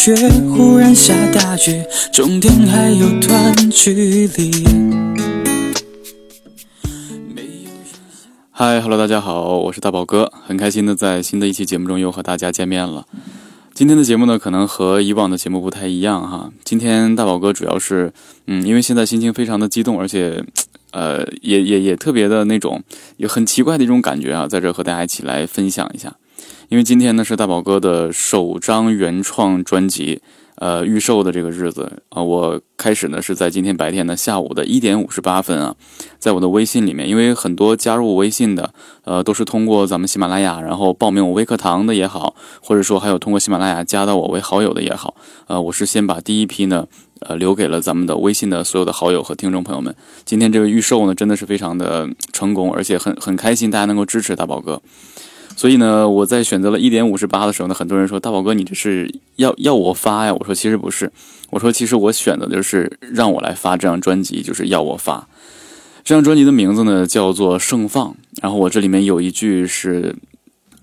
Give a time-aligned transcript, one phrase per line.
[0.00, 0.14] 却
[0.54, 3.92] 忽然下大雨，终点还有段距
[4.28, 4.64] 离。
[8.52, 13.06] 嗨，Hello，大家好，我是大宝哥，很开心的在新的一期节目中又和大家见面了。
[13.74, 16.52] 今天的节目呢，可能和以往的节目不太一样哈。
[16.62, 18.12] 今天大宝哥主要是，
[18.46, 20.44] 嗯，因为现在心情非常的激动，而且，
[20.92, 22.80] 呃，也也也特别的那种
[23.16, 26.14] 有很奇怪的一种感觉啊，在这和大家一起来分享一下。
[26.68, 30.20] 因为今天呢是大宝哥的首张原创专辑。
[30.60, 35.76] 呃，预售的这个日子啊，我开始呢是在今天白天的下午的一点五十八分啊，
[36.18, 45.14] 在我的微信里面，因为很多加入我微信的，呃，都是通过咱们喜马拉雅，然后报名我微课堂的也好，或者说还有通过喜马拉雅加到我为好友的也好，
[45.46, 46.88] 呃，我是先把第一批呢，
[47.20, 49.94] 呃，留给了咱们的微信的所有的好友和听众朋友们。
[50.24, 54.82] 今天这个预售呢，真的是非常的成功，而且很很开心，大家能够支持大宝哥。
[55.58, 60.32] 所以呢，我在选择了一点五十八的时候呢，很多人说大宝哥，你这是要要我发呀？
[60.32, 61.10] 我说其实不是，
[61.50, 65.26] 我说其实我选的就是让我来发这张专辑，就是要我发。
[66.04, 68.10] 这张专辑的名字呢叫做《盛放》，
[68.40, 70.14] 然后我这里面有一句是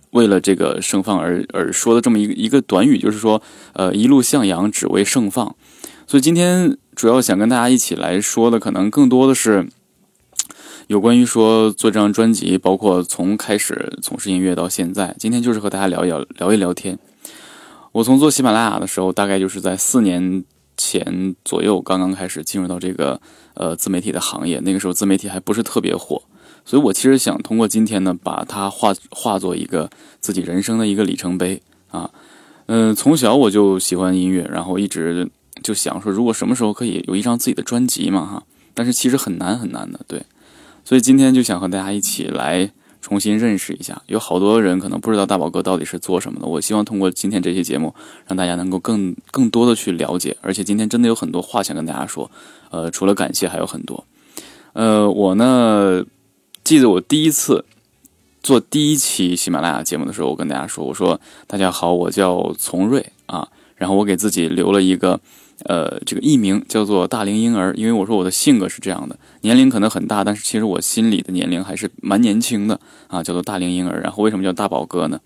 [0.10, 5.56] 为了这个盛放而而说的这么一个一个短语，就是说，呃，一路向阳，只为盛放。
[6.06, 9.70] 所以今天主要想跟大家一起来说的，可能更多的是。
[10.88, 17.00] 有关于说做这张专辑，包括从开始从事音乐到现在，今天就是和大家聊一聊聊一聊天。
[17.92, 20.44] 我从做喜马拉雅的时候，大概就是在四年
[20.78, 23.20] 前左右，刚刚开始进入到这个
[23.56, 24.60] 呃自媒体的行业。
[24.60, 26.22] 那个时候自媒体还不是特别火，
[26.64, 32.12] 所以我其实想通过今天呢，把它化化作一个自己人生的一个里程碑啊。
[32.68, 35.28] 嗯，从小我就喜欢音乐，然后一直
[35.64, 38.44] 就想说，如果什么时候可以有一张自己的专辑嘛哈，
[38.76, 40.22] 但是其实很难很难的，对。
[40.86, 46.46] 所以今天就想和大家一起来重新认识一下，有好多人可能不知道大宝哥到底是做什么的。
[46.46, 47.94] 我希望通过今天这期节目，
[48.28, 50.38] 让大家能够更更多的去了解。
[50.42, 52.30] 而且今天真的有很多话想跟大家说，
[52.70, 54.06] 呃，除了感谢还有很多。
[54.74, 56.04] 呃，我呢
[56.64, 57.66] 记得我第一次
[58.44, 65.20] 做第一期喜马拉雅节目的时候，我跟大家说，我说大家好，我叫丛瑞啊，然后我给自己留了一个。
[65.64, 74.02] 呃，这个艺名叫做大龄婴儿，因为我说我的性格是这样的，年龄可能很大，但是其实我心里的年龄还是蛮年轻的啊，叫做大龄婴儿。
[74.02, 75.20] 然后为什么叫大宝哥呢？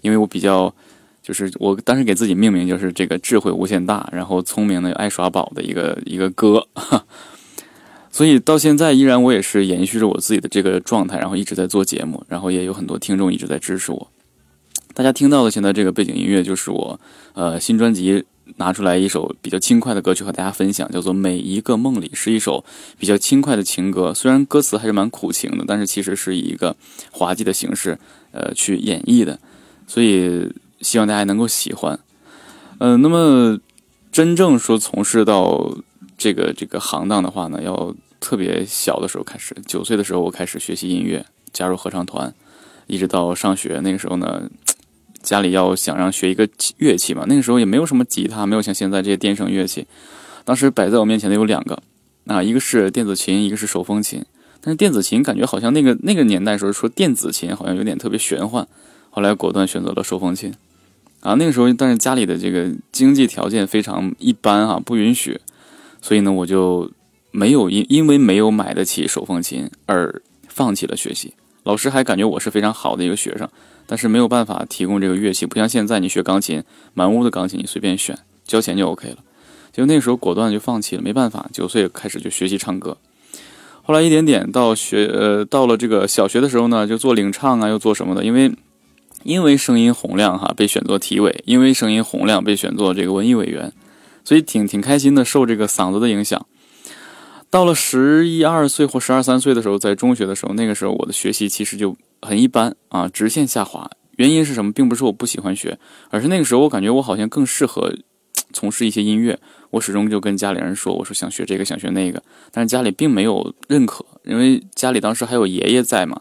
[0.00, 0.72] 因为我比较，
[1.20, 6.66] 就是我当时给自己命名就是这个智慧无限大，然后聪明的爱耍宝的一个一个哥，
[8.10, 14.08] 所以到现在依然我也是延续着我自己的这个状态，然后一直在做节目，然后也有很多听众一直在支持我。
[14.94, 17.00] 大家听到的现在这个背景音乐就是我
[17.34, 18.24] 呃新专辑。
[18.56, 22.64] 拿出来一首比较轻快的歌曲和大家分享，叫做《每一个梦里》，是一首
[22.98, 24.12] 比较轻快的情歌。
[24.12, 26.76] 虽然歌词还是蛮苦情的，但是其实是以一个
[27.10, 27.98] 滑稽的形式，
[28.32, 29.38] 呃，去演绎的。
[29.86, 31.98] 所以希望大家能够喜欢。
[32.78, 33.58] 嗯，那么
[34.10, 35.76] 真正说从事到
[36.18, 42.34] 这个这个行当的话呢，要特别小的时候开始，九岁的时候我开始学习音乐，加入合唱团，
[42.86, 44.50] 一直到上学那个时候呢。
[45.22, 49.86] 家里要想让学一个乐器嘛，那个时候也没有什么吉他，没有像现在这些电声乐器。
[50.44, 51.80] 当时摆在我面前的有两个，
[52.26, 54.24] 啊，一个是电子琴，一个是手风琴。
[54.60, 58.66] 但是电子琴感觉好像那个那个年代时候说电子琴好像有点特别玄幻，
[59.10, 60.52] 后来果断选择了手风琴。
[61.20, 65.40] 啊，那个时候但是家里的这个经济条件非常一般哈，不允许，
[66.00, 66.90] 所以呢我就
[67.30, 71.34] 没有因因为没有买得起手风琴而放弃了学习。
[71.62, 73.48] 老师还感觉我是非常好的一个学生。
[73.92, 76.64] 但是没有办法提供这个乐器，不像现在你学钢琴，
[76.94, 79.18] 满屋的钢琴你随便选，交钱就 OK 了。
[79.70, 82.96] 就那时候果断就放弃了，没办法，九岁开始就学习唱歌。
[83.82, 88.50] 后来一点点到学，呃，到了这个小学的时候呢，就做领唱啊，又做什么的，因为
[89.24, 93.70] 因为声音洪亮哈，被选做体委，因为声音洪亮被选做这个文艺委员，
[94.24, 96.46] 所以挺挺开心的，受这个嗓子的影响。
[97.50, 101.94] 到了十一二岁或十二三岁的时候，在中学的时候，那个时候我的学习其实就。
[102.22, 103.90] 很一般啊，直线下滑。
[104.16, 104.72] 原因是什么？
[104.72, 105.78] 并不是我不喜欢学，
[106.10, 107.92] 而是那个时候我感觉我好像更适合
[108.52, 109.38] 从事一些音乐。
[109.70, 112.22] 我始终就跟家里人说，我说想学这个，想学那个。
[112.50, 116.20] 但是家里并没有认可，因为家里当时还有爷爷在嘛。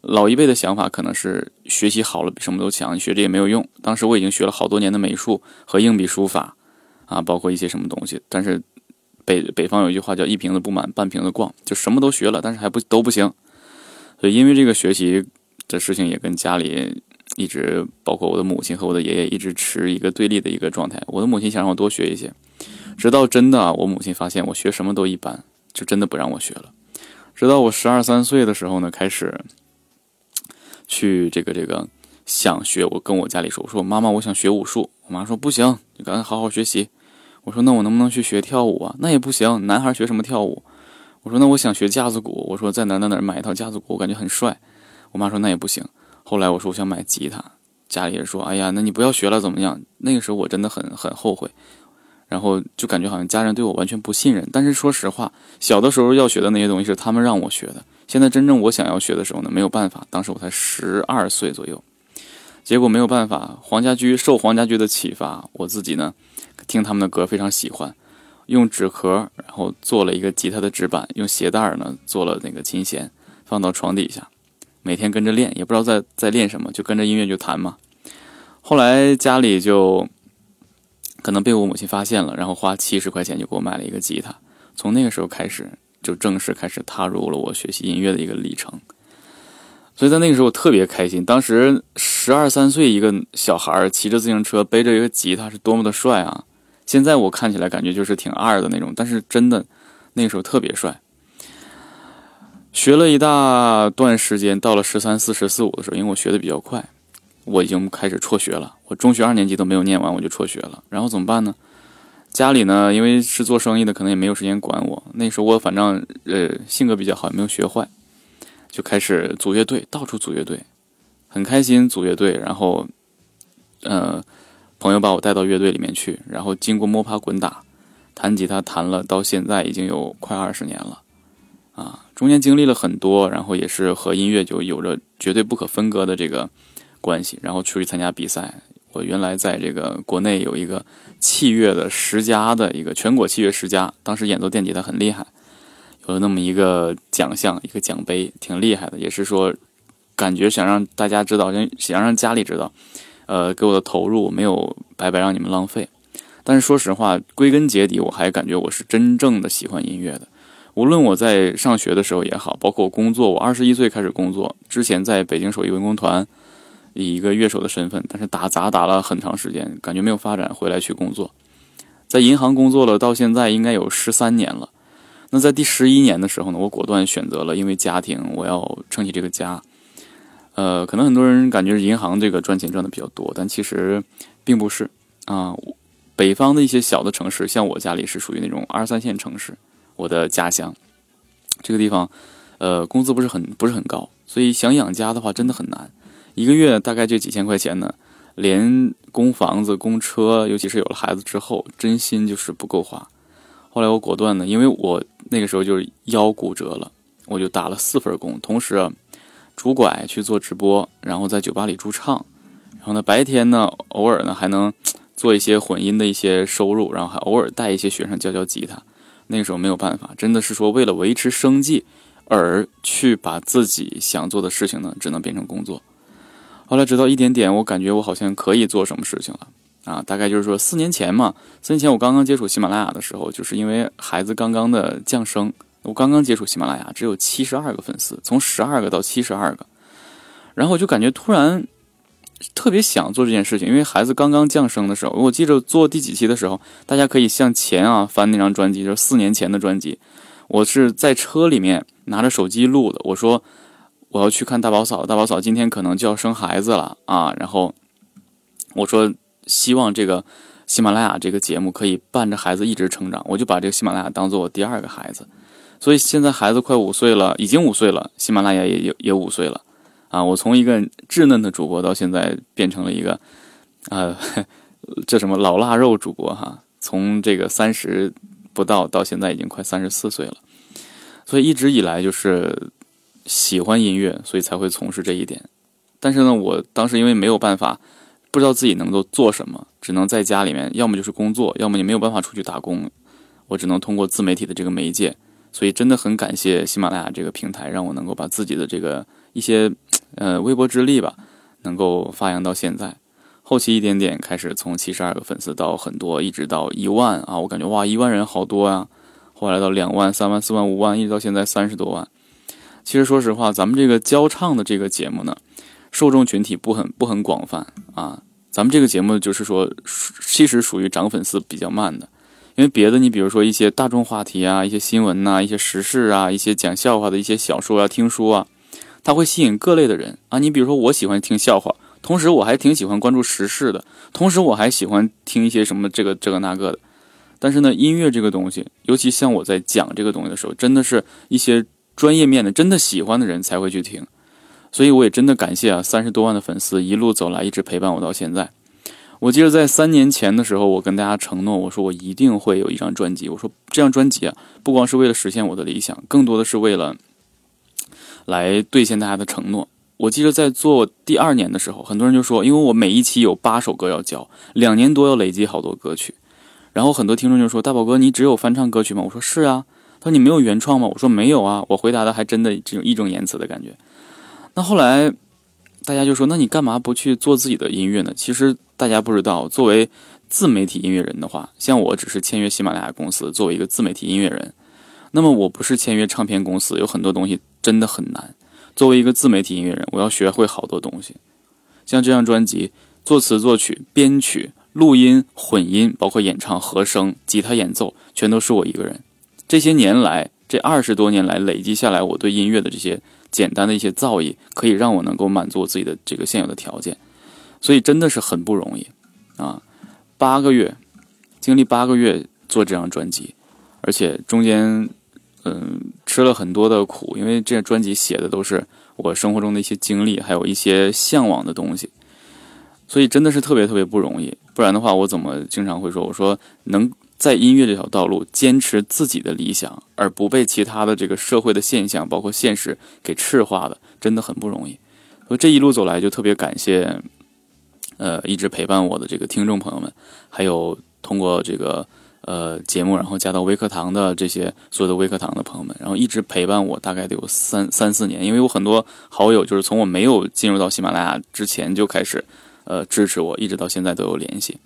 [0.00, 3.68] 老一辈的想法可能是学习好了比什么都强，学这也没有用。
[3.82, 6.56] 当时我已经学了好多年的美术和硬笔书法
[7.04, 8.18] 啊，包括一些什么东西。
[8.30, 8.62] 但是
[9.26, 13.30] 北北方有一句话叫一瓶子不满半瓶子逛，就什么都学了，但是还不都不行。
[14.20, 15.24] 所以，因为这个学习
[15.66, 17.02] 的事情，也跟家里
[17.36, 21.02] 一直，包括我的母亲和我的爷爷，一直持一个对立的一个状态。
[21.06, 22.32] 我的母亲想让我多学一些，
[22.98, 26.72] 直到真的我母亲发现我学什么都一般，就真的不让我学了。
[27.34, 29.40] 直到我十二三岁的时候呢，开始
[30.86, 31.88] 去这个这个
[32.26, 34.90] 想学，我跟我家里说，我说妈妈，我想学武术。
[35.06, 36.90] 我妈说不行，你赶紧好好学习。
[37.44, 38.94] 我说那我能不能去学跳舞啊？
[38.98, 40.62] 那也不行，男孩学什么跳舞？
[41.22, 42.46] 我说那我想学架子鼓。
[42.48, 44.58] 我说在哪哪哪买一套架子鼓，我感觉很帅。
[45.12, 45.84] 我妈说那也不行。
[46.24, 47.44] 后来我说我想买吉他，
[47.88, 49.80] 家里人说哎呀，那你不要学了怎么样？
[49.98, 51.50] 那个时候我真的很很后悔。
[52.28, 54.48] 然后就感觉好像家人对我完全不信任。
[54.52, 57.84] 但是说实话，小的时候要学的那些东西是他们让我学的。
[58.06, 60.06] 现在真正我想要学的时候呢，没有办法。
[60.10, 61.82] 当时我才十二岁左右，
[62.62, 63.58] 结果没有办法。
[63.60, 66.14] 黄家驹受黄家驹的启发，我自己呢
[66.68, 67.92] 听他们的歌非常喜欢，
[68.50, 73.10] 用纸壳然后做了一个吉他的纸板，用鞋带呢做了那个琴弦，
[73.44, 74.28] 放到床底下，
[74.82, 77.76] 每天跟着练，也不知道在在练什么，就跟着音乐就弹嘛。
[78.60, 80.08] 后来家里就。
[81.22, 84.34] 可能被我母亲发现了，然后花七十块钱就给我买了一个吉他。
[84.74, 85.70] 从那个时候开始，
[86.02, 88.80] 就正式开始踏入了我学习音乐的一个历程。
[89.94, 91.22] 所以在那个时候我特别开心。
[91.22, 96.44] 当时十二三岁一个小孩骑着自行车，背着一个吉他，是多么的帅啊！
[96.90, 99.64] 现在我看起来感觉就是挺二的那种，但是真的
[100.14, 101.00] 那个时候特别帅。
[102.72, 106.84] 学了一大段时间，到了十三四、十四五的时候，因为我学的比较快。
[107.44, 110.82] 我已经开始辍学了，我中学二年级都没有念完，我就辍学了。
[110.88, 111.54] 然后怎么办呢？
[112.32, 115.00] 家里呢，因为是做生意的，可能也没有时间管我。
[115.14, 117.88] 那时候我反正呃性格比较好，也没有学坏，
[118.68, 120.64] 就开始组乐队，到处组乐队，
[121.28, 122.32] 很开心组乐队。
[122.32, 122.88] 然后，
[123.84, 124.20] 呃，
[124.80, 127.62] 朋友把我带到乐队里面去，然后经过摸爬滚打，
[128.16, 131.02] 弹吉他弹了到现在已经有快二十年了，
[131.76, 136.50] 啊，中间经历了很多，然后也是和音乐就有着绝对不可分割的这个。
[137.02, 138.52] 关系，然后出去参加比赛。
[138.92, 140.84] 我原来在这个国内有一个
[141.18, 145.26] 器乐的十佳的一个全国器乐十佳，当时演奏电吉他很厉害，
[146.08, 148.98] 有那么一个奖项，一个奖杯，挺厉害的。
[148.98, 149.54] 也是说，
[150.14, 152.70] 感觉想让大家知道，想想让家里知道，
[153.30, 155.88] 呃，给我的投入没有白白让你们浪费。
[156.42, 160.26] 但是说实话，归根结底，我还感觉我是真正的喜欢音乐的。
[160.74, 166.26] 无论我在上学的时候也好，包括我工作，我二十一岁开始工作之前，在北京手艺文工团。
[166.92, 171.30] 以一个乐手的身份，但是打杂打了很长时间，感觉没有发展，回来去工作，
[172.08, 174.70] 在银行工作了，到现在应该有十三年了。
[175.30, 179.62] 那在第十一年的时候呢，我果断选择了，因为家庭，我要撑起这个家。
[180.54, 184.02] 呃，可能很多人感觉银行这个赚钱赚的比较多，但其实
[184.44, 184.90] 并不是
[185.26, 185.54] 啊。
[186.16, 189.56] 北方的一些小的城市，像我家里是属于那种二三线城市，
[189.96, 190.74] 我的家乡
[191.62, 192.10] 这个地方，
[192.58, 195.90] 呃，工资不是很不是很高，所以想养家的话真的很难。
[196.34, 197.94] 一个月大概就几千块钱呢，
[198.34, 203.08] 连供房子、供车，尤其是有了孩子之后，真心就是不够花。
[203.70, 206.92] 后来我果断呢，因为我那个时候就是腰骨折了，
[207.24, 208.76] 我就打了四份工，同时
[209.60, 212.24] 拄拐去做直播，然后在酒吧里驻唱，
[212.78, 214.72] 然后呢白天呢偶尔呢还能
[215.14, 218.82] 做一些混音的一些收入，然后还偶尔带一些学生教教吉他。
[219.26, 221.84] 那个时候没有办法，真的是说为了维持生计
[222.24, 225.82] 而去把自己想做的事情呢，只能变成工作。
[226.64, 229.48] 后来直到一点点，我感觉我好像可以做什么事情了
[229.84, 230.02] 啊！
[230.06, 235.52] 大概就是说四年前嘛，四年前我刚刚接触喜马拉雅的时候，就是因为孩子刚刚的降生，
[235.82, 239.66] 我刚刚接触喜马拉雅，只有七十二个粉丝，从十二个到七十二个，
[240.54, 241.66] 然后我就感觉突然
[242.54, 249.98] 特别想做这件事情，因为孩子刚刚降生的时候，我记着做第几期的时候，大家可以向前啊翻那张专辑，就是四年前的专辑，
[250.48, 253.42] 我是在车里面拿着手机录的，我说。
[254.12, 257.32] 我要去看大宝嫂，大宝嫂今天可能就要生孩子了啊！
[257.38, 257.72] 然后
[258.74, 259.14] 我说
[259.46, 260.24] 希望这个
[260.66, 265.28] 喜马拉雅这个节目可以伴着孩子一直成长，我就把这个喜马拉雅当做我第二个孩子。
[265.80, 269.62] 所以现在孩子快五岁了，已经五岁了，喜马拉雅也也也五岁了
[270.10, 270.22] 啊！
[270.22, 273.18] 我从一个稚嫩的主播到现在变成了一个
[273.90, 274.16] 呃
[275.06, 278.12] 这什么老腊肉主播哈，从这个三十
[278.52, 280.36] 不到到现在已经快三十四岁了，
[281.26, 282.70] 所以一直以来就是。
[283.26, 285.44] 喜欢音乐，所以才会从事这一点。
[286.00, 287.78] 但是呢，我当时因为没有办法，
[288.32, 292.90] 不知道自己能够做什么，只能在家里面，要么就是工作，要么你没有办法出去打工。
[293.46, 295.16] 我只能通过自媒体的这个媒介，
[295.52, 299.70] 所以真的很感谢喜马拉雅这个平台，让我能够把自己的这个一些
[300.16, 301.14] 呃微薄之力吧，
[301.62, 302.96] 能够发扬到现在。
[303.42, 308.86] 后期一点点开始，从七十二个粉丝到很多，一直到一万啊，我感觉哇，一万人好多呀。
[309.32, 312.06] 后来到两万、三万、四万、五万，一直到现在三十多万。
[312.84, 315.36] 其实说实话，咱们这个教唱的这个节目呢，
[315.90, 318.22] 受众群体不很不很广泛啊。
[318.50, 319.72] 咱们这个节目就是说，
[320.24, 322.08] 其实属于涨粉丝比较慢的，
[322.60, 328.46] 因为别的你比如说一些大众话题啊、一些新闻呐、一些时事啊、一些讲笑话的一些小说啊、听书啊，
[329.02, 330.38] 它会吸引各类的人啊。
[330.38, 336.78] 你比如说我喜欢听笑话，同时我还挺喜欢关注时事的，同时我还喜欢听一些什么这个这个那个的。
[337.38, 341.64] 但是呢，音乐这个东西，尤其像我在讲这个东西的时候，真的是一些
[341.96, 344.06] 专业面的、真的喜欢的人才会去听。
[344.70, 348.50] 所以我也真的感谢啊，三十多万的粉丝一路走来，一直陪伴我到现在。
[349.20, 353.28] 我记得在三年前的时候，我跟大家承诺，我说我一定会有一张专辑。
[353.28, 356.96] 我说这张专辑啊，不光是为了实现我的理想，更多的是为了
[358.24, 359.68] 来兑现大家的承诺。
[359.98, 366.14] 我记得在做第二年的时候，很多人就说，因为我每一期有八首歌要交，两年多要累积好多歌曲。
[366.72, 369.66] 然后很多听众就说：“大宝哥，你只有翻唱歌曲吗？”我说：“是啊。”
[370.00, 373.76] 他说：“你没有原创吗？”我说：“没有啊。”我回答的还真的这种义正言辞的感觉。
[374.54, 375.12] 那后来
[375.84, 378.56] 大家就说：“那你干嘛不去做自己的音乐呢？”其实。
[378.80, 379.90] 大家不知道，作为
[380.30, 384.54] 自媒体音乐人的话，像我只是签约喜马拉雅公司，作为一个自媒体音乐人，
[385.10, 388.34] 那么我不是签约唱片公司，有很多东西真的很难。
[388.74, 391.16] 作为一个自媒体音乐人，我要学会好多东西，
[391.84, 392.72] 像这张专辑，
[393.04, 399.00] 作词、作曲、编曲、录音、混音，包括演唱、和声、吉他演奏，全都是我一个人。
[399.46, 406.96] 这些年来，这二十多年来累积下来，我对音乐的这些简单的一些造诣，可以让我能够满足我自己的这个现有的条件。
[407.60, 408.86] 所以真的是很不容易，
[409.36, 409.62] 啊，
[410.16, 410.74] 八个月，
[411.40, 413.34] 经历八个月做这张专辑，
[413.82, 414.88] 而且中间，
[415.44, 421.90] 嗯，吃了很多的苦，因为这张专辑写的都是我生活中的一些经历，还有一些向往的东西，
[422.88, 424.34] 所以真的是特别特别不容易。
[424.54, 434.78] 不然的话，我怎么经常会说，我说能在音乐这条道路坚持自己的理想，而不被其他的这个社会的现象，包括现实给赤化的，真的很不容易。
[435.28, 437.00] 所以这一路走来，就特别感谢。
[437.98, 439.92] 呃，一直陪伴我的这个听众朋友们，
[440.30, 441.86] 还有通过这个
[442.22, 448.24] 呃节目，然后加到微课堂的这些所有的微课堂的朋友们，然后一直陪伴我，大概得有三三四年。
[448.24, 452.24] 因为有很多好友就是从我没有进入到喜马拉雅之前就开始
[452.64, 454.56] 呃支持我，一直到现在都有联系，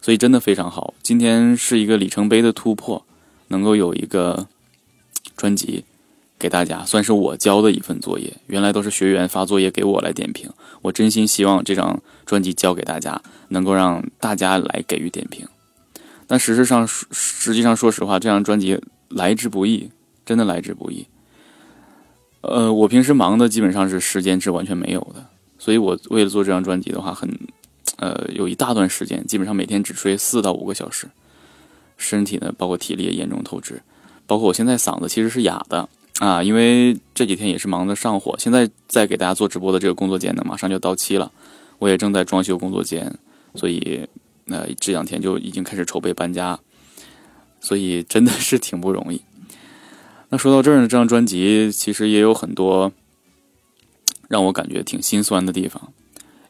[0.00, 0.94] 所以真的非常好。
[1.02, 3.04] 今天是一个里程碑的突破，
[3.48, 4.46] 能够有一个
[5.36, 5.84] 专辑。
[6.38, 10.50] 给大家算是我交的一份作业，原来都是学员发作业给我来点评，
[10.82, 15.48] 我真心希望这张专辑交给大家，能够让大家来给予点评。
[16.26, 18.78] 但实质上，实际上说实话，这张专辑
[19.08, 19.88] 来之不易，
[20.26, 21.06] 真的来之不易。
[22.42, 25.24] 呃，我平时忙的基本上是时间是完全没有的，
[25.58, 27.30] 所以我为了做这张专辑的话，很
[27.96, 31.08] 呃有一大段时间，基本上每天只睡四到五个小时，
[31.96, 33.82] 身体呢包括体力也严重透支，
[34.26, 35.88] 包括我现在嗓子其实是哑的。
[36.18, 41.30] 啊，因为这几天也是忙着上火，现在在给大家做直播的这个工作间呢，马上就到期了，
[41.78, 43.18] 我也正在装修工作间，
[43.54, 44.08] 所以
[44.46, 46.58] 那这两天就已经开始筹备搬家，
[47.60, 49.20] 所以真的是挺不容易。
[50.30, 52.90] 那说到这儿呢，这张专辑其实也有很多
[54.28, 55.92] 让我感觉挺心酸的地方，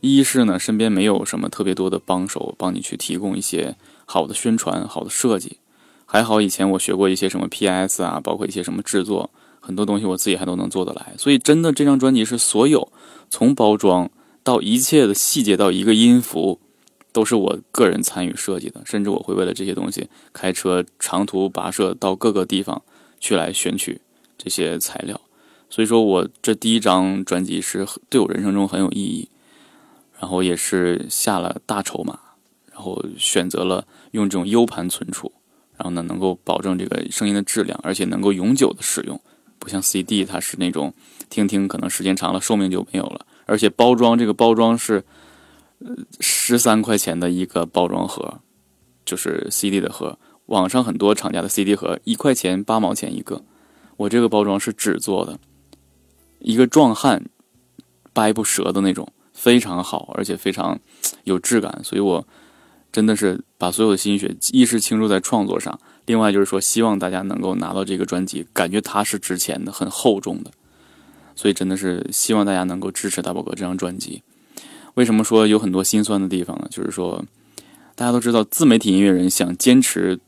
[0.00, 5.58] 一是呢，身边没有什么特别多的帮手帮你去提供一些好的宣传、好的设计，
[6.04, 9.30] 还好以前我学过一些什么 PS 啊，包括一些什么制作。
[9.58, 12.92] 很多东西我自己还都能做得来，所以真的这张专辑是所有
[13.28, 14.08] 从包装
[14.44, 16.60] 到一切的细节到一个音符，
[17.10, 22.80] 都是我个人参与设计的，甚至我会为了这些东西开车长途跋涉到各个地方
[23.18, 24.00] 去来选取
[24.38, 25.20] 这些材料。
[25.68, 29.28] 所以说我这第一张专辑是对我人生中很有意义，
[30.18, 32.18] 然后也是下了大筹码，
[32.72, 35.32] 然后选择了用这种 U 盘存储，
[35.76, 39.20] 然后呢能够保证这个声音的质量，而且能够永久的使用。
[39.58, 40.92] 不像 CD，它是那种
[41.30, 45.02] 听听可能时间长了寿命就没有了，而且包装这个包装是
[46.20, 48.40] 十三块钱的一个包装盒，
[49.04, 50.18] 就是 CD 的盒。
[50.46, 53.42] 网上很多厂家的 CD 盒一块钱八毛钱一个，
[53.96, 55.38] 我这个包装是纸做的，
[56.38, 57.24] 一个壮汉
[58.12, 60.80] 掰不折的那种，非常好，而且非常
[61.24, 62.26] 有质感，所以我
[62.90, 65.78] 真的是把所有的心血一是倾注在创作上。
[66.06, 70.50] 另外就是说，希望大家能够拿到这个专辑，感觉它是值钱的、很厚重的，
[71.34, 74.22] 所以真的是希望大家能够支持大宝哥这张专辑。
[74.94, 76.68] 为什么说有很多心酸的地方呢？
[76.70, 77.24] 就是说，
[77.94, 80.18] 大家都知道，自媒体音乐人想坚持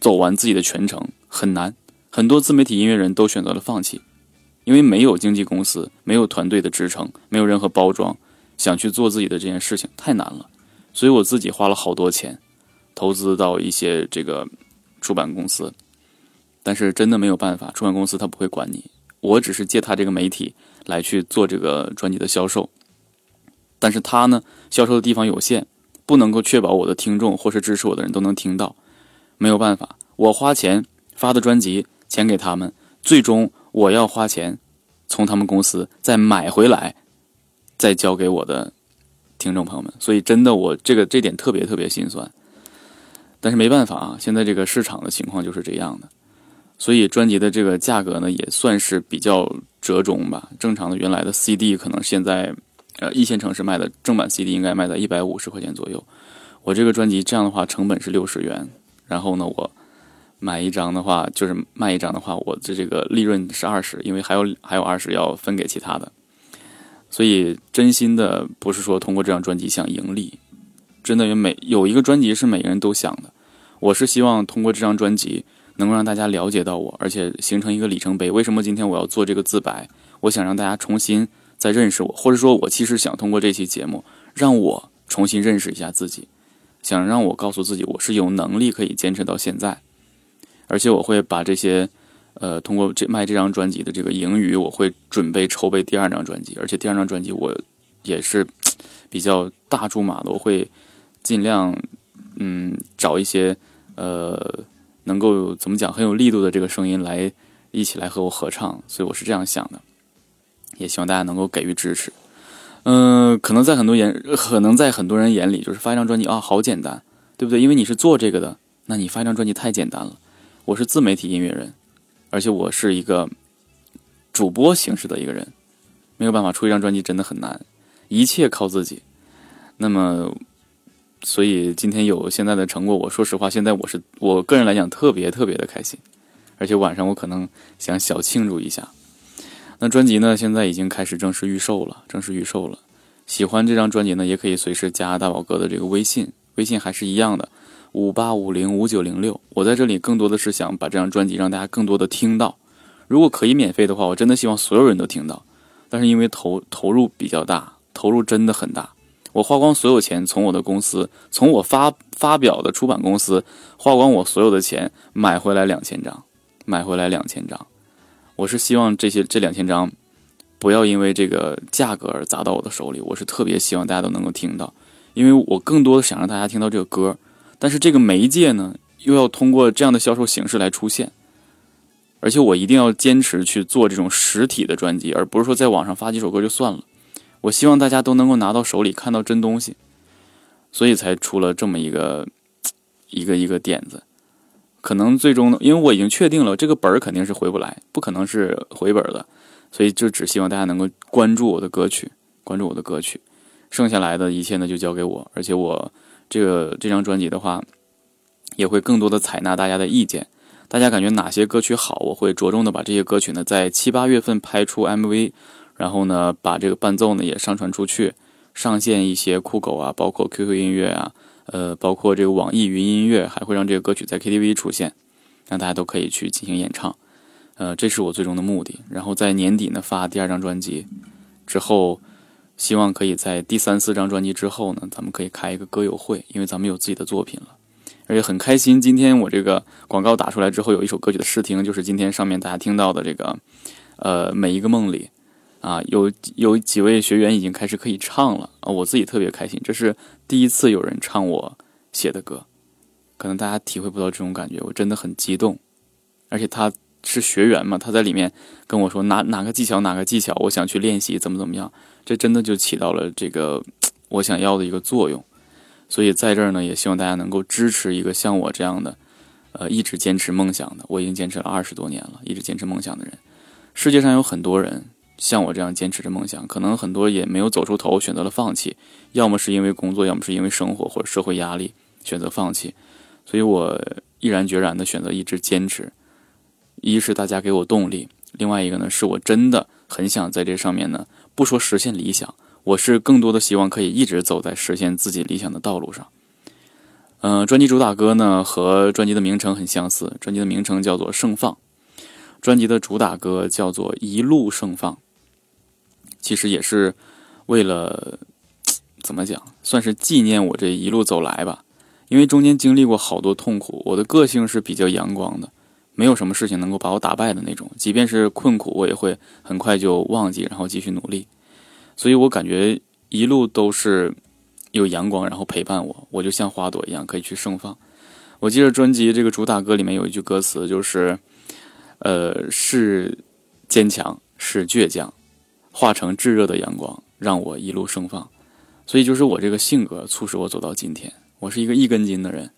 [0.00, 1.74] 走完自己的全程很难，
[2.10, 4.00] 很多自媒体音乐人都选择了放弃，
[4.64, 8.16] 因为没有经纪公司、没有团队的支撑、没有任何包装，
[8.58, 10.50] 想去做自己的这件事情太难了。
[10.92, 12.38] 所以我自己花了好多钱，
[12.94, 14.48] 投资到一些这个。
[15.00, 15.74] 出版公司，
[16.62, 18.86] 但是真的没有办法，出版公司他不会管你。
[19.20, 20.54] 我只是借他这个媒体
[20.86, 22.70] 来去做这个专辑的销售，
[23.78, 25.66] 但是他呢，销售的地方有限，
[26.06, 28.74] 不能够确保我的听众或是支持我的人都能听到。
[29.36, 34.56] 没有办法，我花钱发的专辑，钱给他们，最终我要花钱
[35.08, 36.94] 从他们公司再买回来，
[37.76, 38.72] 再交给我的
[39.36, 42.30] 听众朋友们，所以真的我这个这点特别特别心酸。
[43.40, 46.08] 但是没办法啊，现在这个市场的情况就是这样的，
[46.78, 50.48] 所以专辑的这个价格呢也算是比较折中吧。
[50.60, 52.54] 正常的原来的 CD 可能现在，
[53.00, 56.02] 呃，一线城市卖的正版 CD 应该卖在一百五十块钱左右。
[56.62, 58.70] 我这个专辑这样的话成本是六十元，
[59.08, 59.70] 然后呢我
[60.44, 66.12] 买一张的话就是卖一张的话，我的这个利润是二十，因为还有还有二十要分给其他的。
[67.08, 70.38] 所以真心的不是说通过这张专辑想盈利，
[71.02, 73.32] 真的有每有一个专辑是每个人都想的。
[73.80, 75.46] 我是希望通过这张专辑
[75.76, 78.30] 能够让大家了解到我，而且形成一个里程碑。
[78.30, 79.88] 为什么今天我要做这个自白？
[80.20, 86.28] 我想让大家重新再认识我，或者说，我其实想通过这期节目让我重新认识一下自己，
[86.82, 89.80] 想让我告诉自己我是有能力可以坚持到现在。
[90.66, 91.88] 而且我会把这些，
[92.34, 96.56] 呃，通过这卖这张专辑的这个盈余，我会准备筹备第二张专辑。
[96.60, 97.56] 而且第二张专辑我
[98.02, 98.46] 也是
[99.08, 100.70] 比较大注码的，我会
[101.22, 101.76] 尽量
[102.36, 103.56] 嗯找一些。
[103.96, 104.64] 呃，
[105.04, 107.30] 能够怎么讲很有力度的这个声音来
[107.70, 109.80] 一起来和我合唱，所以我是这样想的，
[110.78, 112.12] 也希望大家能够给予支持。
[112.82, 117.04] 嗯，可能在很多眼，可能在很多人眼里，就是发一张专辑啊，好简单，
[117.36, 117.60] 对不对？
[117.60, 120.18] 因为你是做这个的，那你发一张专辑太简单了。
[120.66, 121.74] 我是自媒体音乐人，
[122.30, 123.28] 而且我是一个
[124.32, 125.52] 主播形式的一个人，
[126.16, 127.60] 没有办法出一张专辑真的很难，
[128.08, 129.02] 一切靠自己。
[129.76, 130.34] 那么。
[131.26, 135.98] 所以今天有现在的成果，我说实话，现在我是我个人来讲特别特别的开心，
[136.58, 138.90] 而且晚上我可能想小庆祝一下。
[139.78, 142.78] 那专辑呢，现在已经开始正式预售了，正式预售了。
[143.26, 147.48] 喜欢这张专辑呢，也可以随时加大宝哥的这个微信，微信还是一样的，
[147.94, 149.40] 五八五零五九零六。
[149.50, 152.56] 我在这里更多的是想把这张专辑让大家更多的听到。
[153.06, 155.44] 如果可以免费的话，我真的希望所有人都听到。
[155.88, 158.90] 但是因为投投入比较大，投入真的很大。
[159.32, 163.44] 我花光所有钱，从我的公司，从我发发表的出版公司
[163.76, 166.24] 花光我所有的钱买回来两千张，
[166.64, 167.66] 买回来两千张。
[168.34, 169.92] 我是希望这些这两千张
[170.58, 173.00] 不要因为这个价格而砸到我的手里。
[173.00, 174.74] 我是特别希望大家都能够听到，
[175.12, 177.16] 因为我更多的想让大家听到这个歌。
[177.64, 181.10] 但是这个媒介呢，又要通过这样的销售形式来出现，
[182.20, 186.84] 而且我一定要坚持去做这种实体的专辑，而不是说在网上发几首歌就算了。
[187.40, 189.76] 我希望大家都能够拿到手里看到真东西，
[190.72, 192.28] 所以才出了这么一个
[193.08, 194.02] 一个一个点子。
[194.82, 199.24] 可能最终呢，因为我已经确定了这个本儿肯定是回不来，不可能是回本的，
[199.72, 203.22] 所以就只希望大家能够关注我的歌曲，关注我的歌曲。
[203.70, 205.30] 剩下来的一切呢，就交给我。
[205.32, 205.90] 而且我
[206.28, 207.62] 这个这张专辑的话，
[208.56, 210.26] 也会更多的采纳大家的意见。
[210.68, 215.32] 大家感觉哪些歌曲好，我会着重的把这些歌曲呢，在七八月份拍出 MV。
[215.76, 218.14] 然后呢，把这个伴奏呢也上传出去，
[218.54, 221.12] 上线一些酷狗啊，包括 QQ 音乐啊，
[221.46, 224.92] 呃，包括这个网易云音乐，还会让这个歌曲在 KTV 出现，
[225.48, 226.94] 让大家都可以去进行演唱。
[227.56, 228.78] 呃，这是我最终的目的。
[228.88, 230.86] 然后在年底呢发第二张专辑，
[231.44, 232.00] 之后
[232.56, 237.56] 希望可以在第三四张专辑之后呢，咱们可以开一个歌友会，因为咱们有自己的作品了，
[238.06, 238.80] 而且很开心。
[238.80, 243.38] 今天我这个广告打出来之后，有一首歌曲的试听，就是今天上面大家听到的这个，
[243.96, 245.10] 呃，每一个梦里。
[245.60, 248.70] 啊，有有几位学员已经开始可以唱了啊！
[248.70, 249.96] 我自己特别开心，这是
[250.28, 251.56] 第一次有人唱我
[251.90, 252.44] 写的歌，
[253.16, 255.58] 可能大家体会不到这种感觉，我真的很激动。
[256.28, 256.70] 而且他
[257.04, 258.32] 是学员嘛，他在里面
[258.66, 261.72] 跟我说哪哪个技巧哪个技巧，我想去练习怎么怎么样，
[262.04, 263.62] 这真的就起到了这个
[264.08, 265.22] 我想要的一个作用。
[265.88, 268.96] 所以在这儿呢，也希望大家能够支持一个像我这样的，
[269.52, 273.14] 呃，一直坚持梦想的，我已经坚持了二十多年了，一直坚持梦想的人。
[273.74, 274.86] 世界上有很多人。
[275.16, 278.76] 像我这样坚持着梦想，可能很多也没有走出头，选择了放弃，
[279.12, 282.74] 要么是因为工作，要么是因为生活或者社会压力选择放弃。
[283.24, 283.80] 所以我
[284.18, 285.92] 毅然决然的选择一直坚持。
[286.84, 296.06] 一是大家给我动力，另外一个呢是我真的很想在这上面呢，不说实现理想，我是更多的希望可以一直走在实现自己理想的道路上。
[297.22, 301.52] 嗯，专辑主打歌呢和专辑的名称很相似，专辑的名称叫做《盛放》，
[302.42, 304.92] 专辑的主打歌叫做《一路盛放》。
[306.20, 306.94] 其实也是
[307.46, 308.18] 为了
[309.02, 311.64] 怎么讲，算是纪念我这一路走来吧。
[312.10, 315.50] 因为中间经历过好多痛苦，我的个性是比较阳光的，
[315.94, 317.70] 没有什么事情能够把我打败的那种。
[317.76, 321.26] 即便是困苦，我也会很快就忘记，然后继续努力。
[321.96, 324.14] 所以我感觉一路都是
[324.72, 327.76] 有阳光，然后陪伴我，我就像花朵一样可以去盛放。
[328.40, 331.18] 我记得专辑这个主打歌里面有一句歌词，就是
[332.00, 333.16] “呃，是
[333.68, 335.12] 坚强，是倔强。”
[335.76, 338.28] 化成炙热的阳光，让我一路盛放。
[338.86, 341.12] 所以就是我这个性格促使我走到今天。
[341.40, 342.48] 我是一个一根筋的人，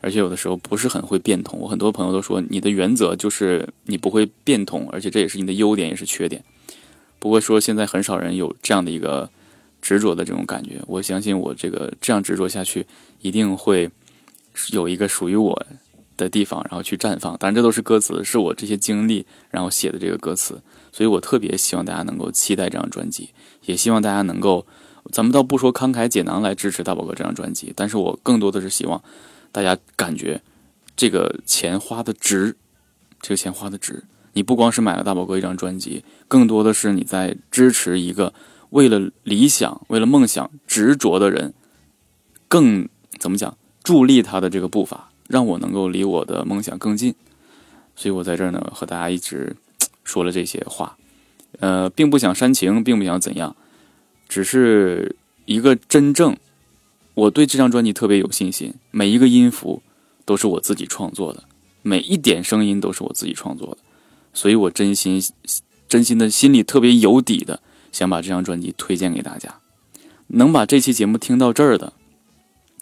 [0.00, 1.58] 而且有的时候不是很会变通。
[1.58, 6.42] 我很多朋友都说你的原则就是你不会变通，而且这也是你的优点也是缺点。
[7.18, 9.28] 不过说现在很少人有这样的一个
[9.82, 10.80] 执着的这种感觉。
[10.86, 12.86] 我相信我这个这样执着下去，
[13.20, 13.90] 一定会
[14.72, 15.66] 有一个属于我
[16.16, 17.36] 的地方，然后去绽放。
[17.38, 20.60] 当然这都是歌词，是我这些经历然后写的这个歌词。
[20.92, 23.30] 所以我特别希望大家能够期待这张专辑，
[23.66, 24.66] 也希望大家能够，
[25.12, 29.00] 咱们倒不说慷慨解囊来支持大宝哥这张专辑，但是我更多的是希望
[29.52, 30.40] 大家感觉
[30.96, 32.56] 这个钱花的值，
[33.20, 34.04] 这个钱花的值。
[34.34, 38.32] 你不光是买了大宝哥一张专辑，更多的是你在支持一个
[38.70, 41.54] 为了理想、为了梦想执着的人，
[42.46, 47.14] 更怎么讲，助力他的这个步伐，让我能够离我的梦想更近。
[47.96, 49.56] 所以我在这儿呢，和大家一直
[50.04, 50.96] 说了这些话，
[51.58, 53.56] 呃，并不想煽情，并不想怎样，
[54.28, 56.36] 只是一个真正
[57.18, 59.82] 我对这张专辑特别有信心，每一个音符
[60.24, 61.42] 都是我自己创作的，
[61.82, 63.78] 每一点声音都是我自己创作的。
[64.32, 65.20] 所以我真心、
[65.88, 67.58] 真心的心里特别有底的，
[67.90, 69.52] 想把这张专辑推荐给大家。
[70.28, 71.92] 能把这期节目听到这儿的，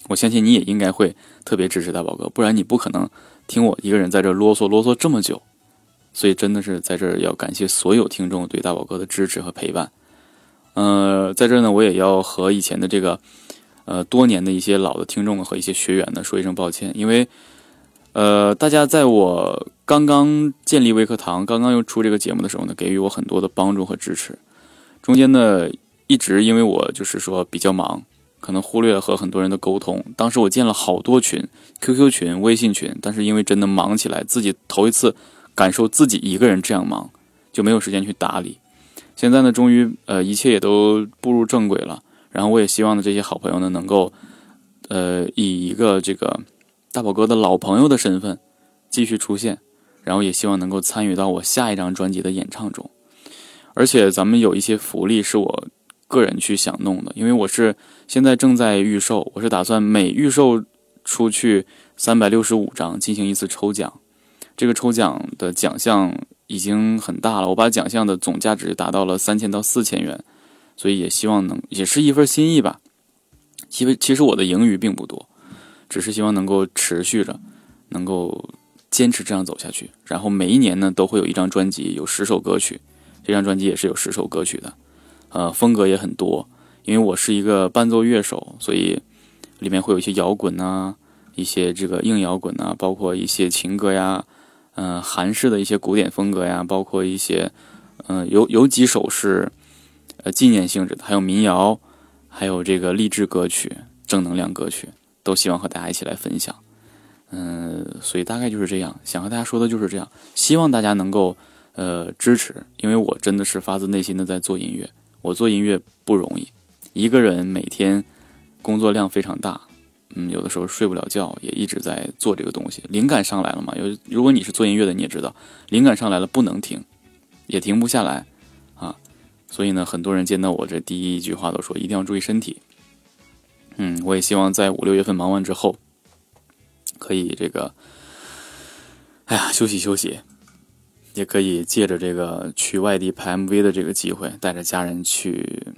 [0.08, 3.08] 我相信你也应该会特别支持大宝哥，不然你不可能
[3.46, 5.40] 听我一个人在这啰嗦啰嗦这么久。
[6.12, 9.90] 所以真的是在这儿要感谢所有听众对大宝哥的支持和陪伴。
[10.74, 13.18] 呃，在这儿呢，我也要和以前的这个
[13.86, 17.26] 呃多年的一些老的听众和一些学员呢说一声抱歉，因为。
[18.18, 24.38] 呃，大家在我刚刚建立微课堂、刚刚又出这个节目的时候呢，给予我很多的帮助和支持。
[25.02, 25.68] 中间呢，
[26.06, 28.04] 一直因为我就是说比较忙，
[28.40, 30.02] 可能忽略了和很多人的沟通。
[30.16, 31.46] 当时我建了好多群
[31.82, 35.14] ，QQ 群、微信群，但是因为真的忙起来，自己头一次
[35.54, 37.10] 感受自己一个人这样忙，
[37.52, 38.56] 就没有时间去打理。
[39.14, 42.02] 现在呢，终于呃，一切也都步入正轨了。
[42.36, 44.12] 然后我也希望呢，这些好朋友呢，能够
[44.88, 46.40] 呃，以一个这个。
[46.92, 48.38] 大宝哥的老朋友的身份
[48.88, 49.58] 继续出现，
[50.02, 52.90] 然后也希望能够参与到我下一张专辑的演唱中。
[53.74, 55.66] 而且咱们有一些福利是我
[56.08, 57.76] 个人去想弄的，因为我是
[58.08, 60.64] 现在正在预售，我是打算每预售
[61.04, 61.66] 出去
[61.98, 64.00] 三百六十五张进行一次抽奖。
[64.56, 70.24] 这个抽奖的奖项已经很大了，我把奖项的总价值达到了三千到四千元，
[70.76, 72.80] 所以也希望能也是一份心意吧。
[73.68, 75.28] 其实其实我的盈余并不多。
[75.88, 77.38] 只是希望能够持续着，
[77.90, 78.50] 能够
[78.90, 79.92] 坚持这样走下去。
[80.04, 82.80] 然后每一年呢，都会有一张专辑，有十首歌曲。
[83.22, 84.74] 这张专辑也是有十首歌曲的，
[85.28, 86.48] 呃，风格也很多。
[86.84, 89.00] 因为我是一个伴奏乐手，所以
[89.60, 90.96] 里面会有一些摇滚啊，
[91.36, 94.24] 一些这个硬摇滚啊，包括一些情歌呀，
[94.74, 97.52] 嗯，韩式的一些古典风格呀，包括一些，
[98.08, 99.52] 嗯，有有几首是
[100.26, 101.78] 呃纪念性质的，还有民谣，
[102.26, 103.70] 还有这个励志歌曲、
[104.06, 104.88] 正能量歌曲。
[105.22, 106.54] 都希望和大家一起来分享，
[107.30, 111.36] 嗯，所以大概就是这样，想和大家说的就是这样，希望大家能够
[111.74, 114.88] 呃支持，因为我真的是发自内心的在做音乐，
[115.22, 116.46] 我做音乐不容易，
[116.92, 118.04] 一个人每天
[118.62, 119.60] 工作量非常大，
[120.14, 125.34] 嗯，有的时候睡不了觉，也一直在做这个东西，灵感上来了嘛，有如果你是做音乐的，你也知道，
[125.70, 126.84] 灵感上来了不能停，
[127.48, 128.24] 也停不下来，
[129.50, 132.60] 所以呢，很多人见到我这第一句话都说一定要注意身体。
[133.76, 135.76] 嗯，我也希望在五六月份忙完之后，
[136.98, 137.74] 可以这个，
[139.26, 140.20] 哎呀，休息休息，
[141.14, 145.74] 也可以借着这个去外地拍 MV 的这个机会，带着家人去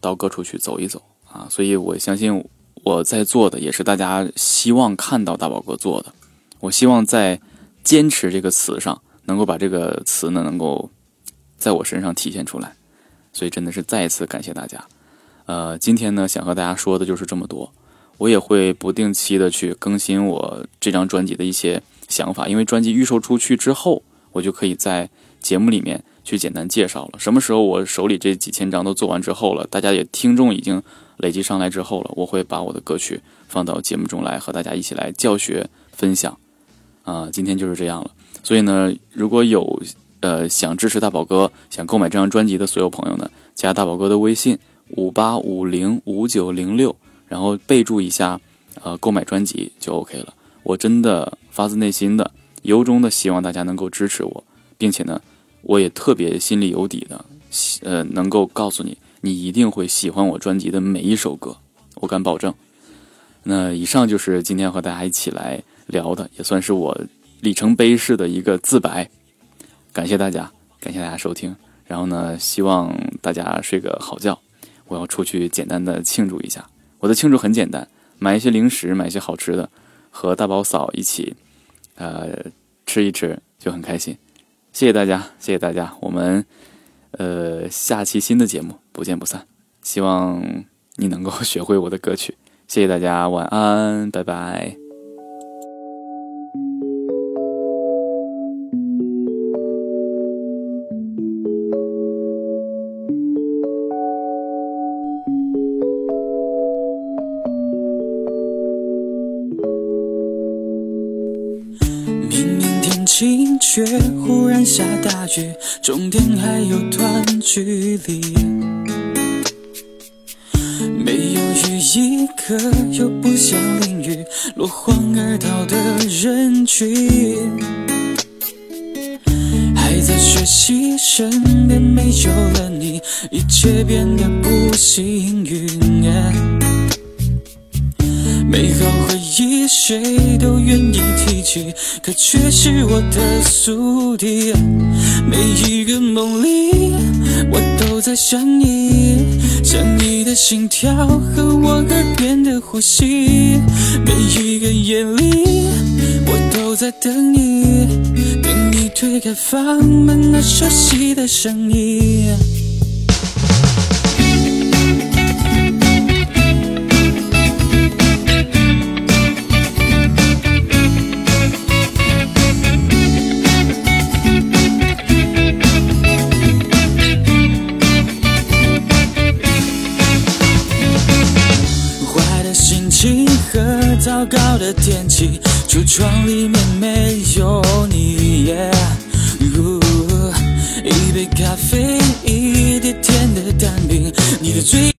[0.00, 1.46] 到各处去走一走啊！
[1.50, 2.44] 所以我相信
[2.84, 6.12] 我在做的也是大家希望看到大宝哥做的。
[6.60, 7.40] 我希望在
[7.82, 10.90] 坚持这个词上，能够把这个词呢，能够
[11.56, 12.74] 在我身上体现出来。
[13.38, 14.84] 所以真的是再一次感谢大家。
[15.46, 17.72] 呃，今天呢，想和大家说的就是这么多。
[18.16, 27.20] 我也会不定期的去更新我这张专辑的一些想法，因为专辑预售出去之后，我就可以在节目里面去简单介绍了。
[27.20, 30.82] 什么时候我手里这几千张都做完之后了，大家也听众已经
[31.18, 36.36] 累积上来之后了，我会把我的歌曲放到节目中来和大家一起来教学分享。
[37.04, 38.10] 啊，今天就是这样了。
[38.42, 39.80] 所以呢，如果有
[40.20, 44.58] 呃想支持大宝哥、想购买这张专辑的所有朋友呢，加大宝哥的微信。
[44.92, 48.40] 五八五零五九零六，然后备注一下，
[48.82, 50.32] 呃，购买专辑就 OK 了。
[50.62, 52.30] 我真的发自内心的、
[52.62, 54.44] 由衷的希望大家能够支持我，
[54.78, 55.20] 并且呢，
[55.60, 57.22] 我也特别心里有底的，
[57.82, 61.54] 呃，能够告诉你，你一定会喜欢我专辑的每一首歌，
[61.96, 62.54] 我敢保证。
[63.42, 66.98] 那以上就是今天和大家一起来聊的，也算是我
[67.40, 69.10] 里程碑式的一个自白。
[69.98, 71.56] 感谢大家，感谢大家收听。
[71.84, 74.38] 然后呢，希望大家睡个好觉。
[74.86, 76.64] 我要出去简单的庆祝一下。
[77.00, 77.88] 我的庆祝很简单，
[78.20, 79.68] 买一些零食，买一些好吃的，
[80.10, 81.34] 和大宝嫂一起，
[81.96, 82.28] 呃，
[82.86, 84.16] 吃一吃就很开心。
[84.72, 86.46] 谢谢大家，谢谢大家，我们
[87.10, 89.48] 呃下期新的节目不见不散。
[89.82, 90.40] 希望
[90.94, 92.36] 你能够学会我的歌曲。
[92.68, 94.87] 谢谢大家，晚安，拜拜。
[114.26, 118.20] 忽然下大雨，终点还有段距离。
[120.96, 122.56] 没有雨衣，可
[122.92, 124.24] 又不想淋雨，
[124.56, 127.48] 落荒而逃的人群。
[129.74, 131.30] 还在学习，身
[131.66, 136.57] 边没有了你，一切变得不幸运。
[139.68, 144.52] 谁都愿意提起，可却是我的宿敌。
[145.30, 145.36] 每
[145.68, 146.94] 一个梦里，
[147.50, 149.26] 我都在想你，
[149.62, 153.60] 想你的心跳和我耳边的呼吸。
[154.04, 155.66] 每一个夜里，
[156.26, 157.86] 我都在等你，
[158.42, 162.57] 等你推开房门，那熟悉的声音。
[184.58, 188.52] 的天气，橱窗里面没有你。
[190.84, 194.97] 一杯咖啡，一碟甜的蛋饼，你的嘴。